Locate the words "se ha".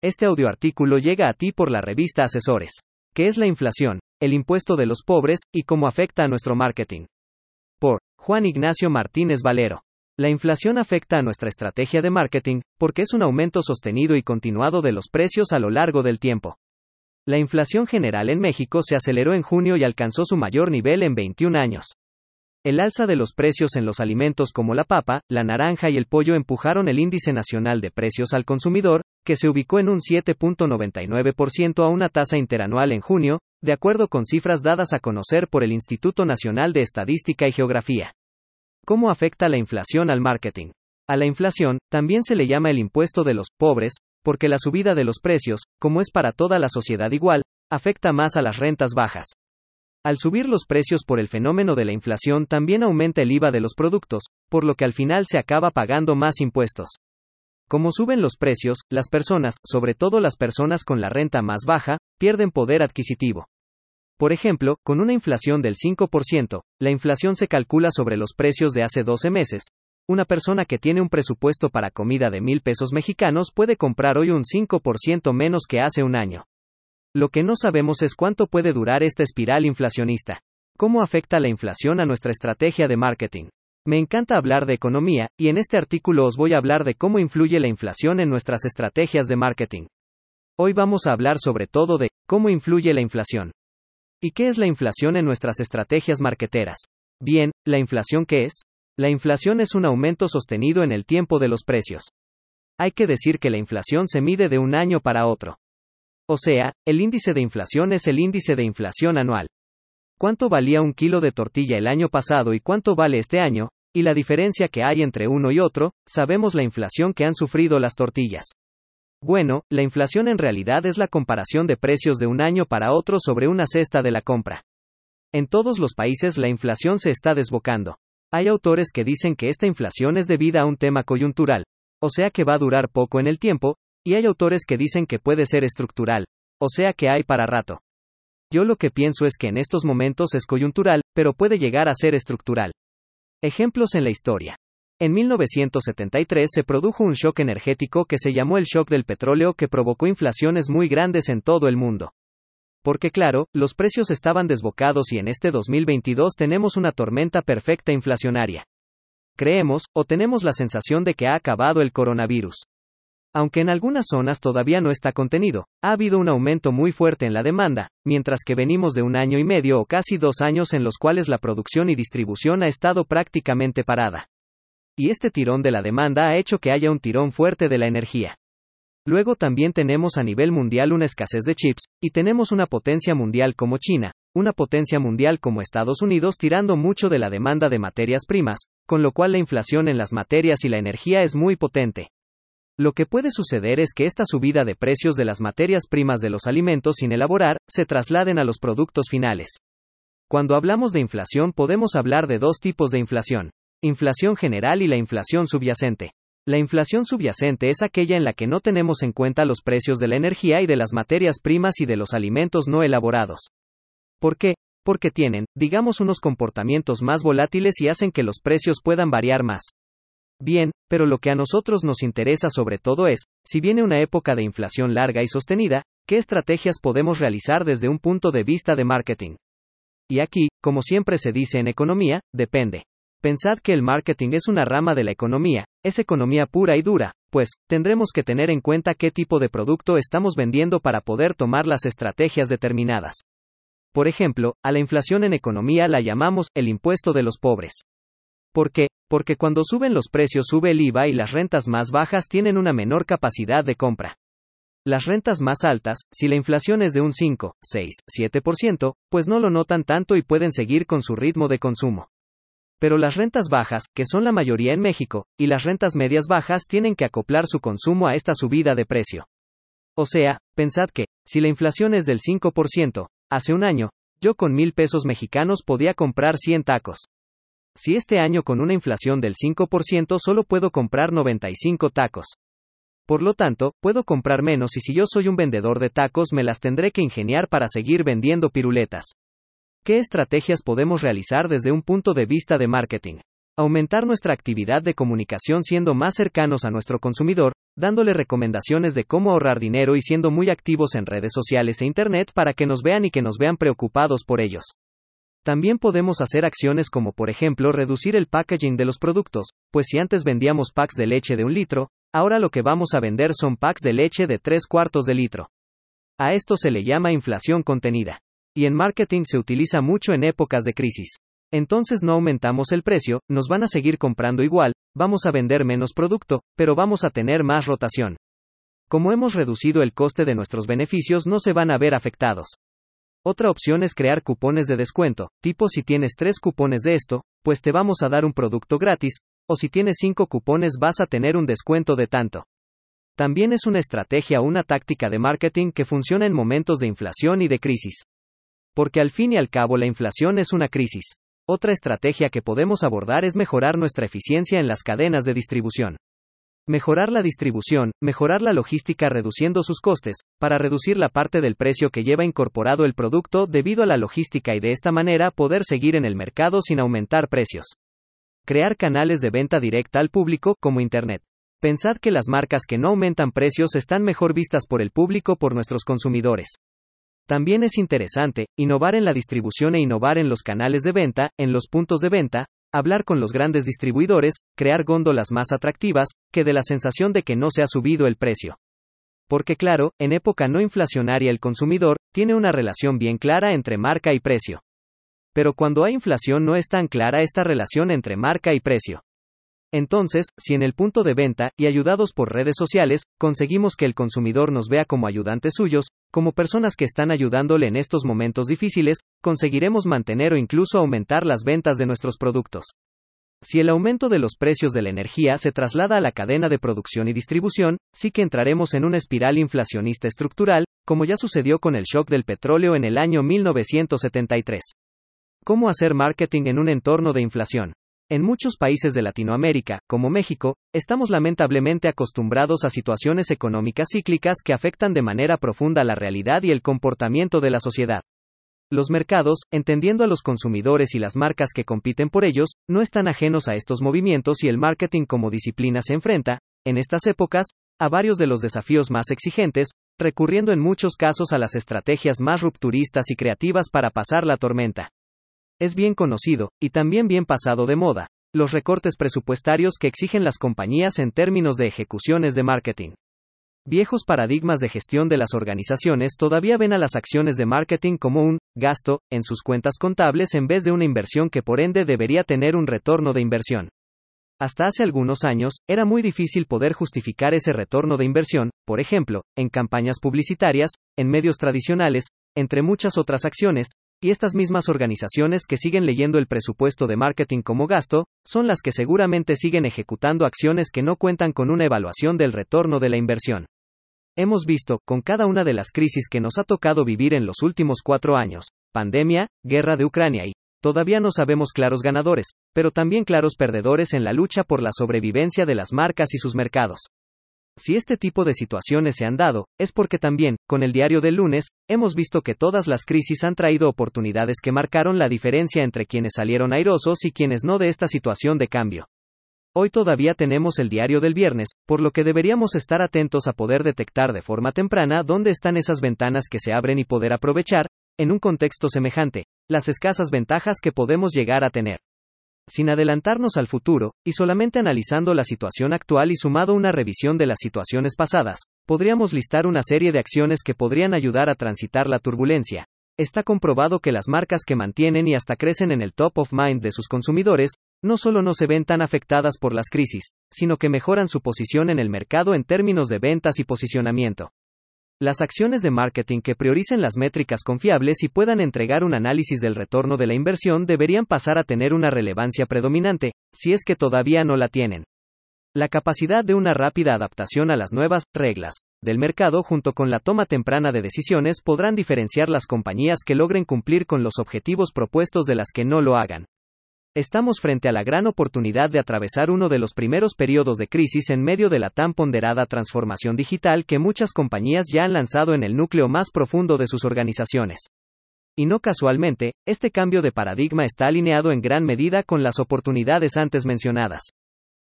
387.50-387.66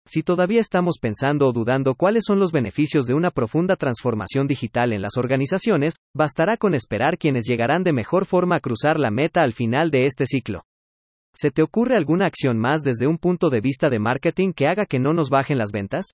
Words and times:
Si 0.07 0.23
todavía 0.23 0.63
estamos 0.63 0.97
pensando 0.99 1.49
o 1.49 1.53
dudando 1.53 1.95
cuáles 1.95 2.23
son 2.27 2.39
los 2.39 2.53
beneficios 2.53 3.05
de 3.05 3.13
una 3.13 3.33
profunda 3.33 3.77
transformación 3.77 4.47
digital 4.47 4.95
en 4.95 5.03
las 5.03 5.19
organizaciones, 5.19 5.97
bastará 6.17 6.57
con 6.57 6.75
esperar 6.75 7.19
quienes 7.19 7.45
llegarán 7.45 7.85
de 7.85 7.93
mejor 7.93 8.25
forma 8.25 8.57
a 8.57 8.61
cruzar 8.61 8.99
la 8.99 9.11
meta 9.11 9.43
al 9.43 9.53
final 9.53 9.91
de 9.91 10.07
este 10.07 10.25
ciclo. 10.25 10.63
¿Se 11.37 11.51
te 11.51 11.63
ocurre 11.63 11.97
alguna 11.97 12.27
acción 12.27 12.59
más 12.59 12.83
desde 12.83 13.09
un 13.09 13.19
punto 13.19 13.51
de 13.51 13.61
vista 13.61 13.91
de 13.91 13.99
marketing 13.99 14.53
que 14.53 14.69
haga 14.69 14.87
que 14.87 15.01
no 15.01 15.13
nos 15.13 15.31
bajen 15.31 15.59
las 15.59 15.73
ventas? 15.73 16.13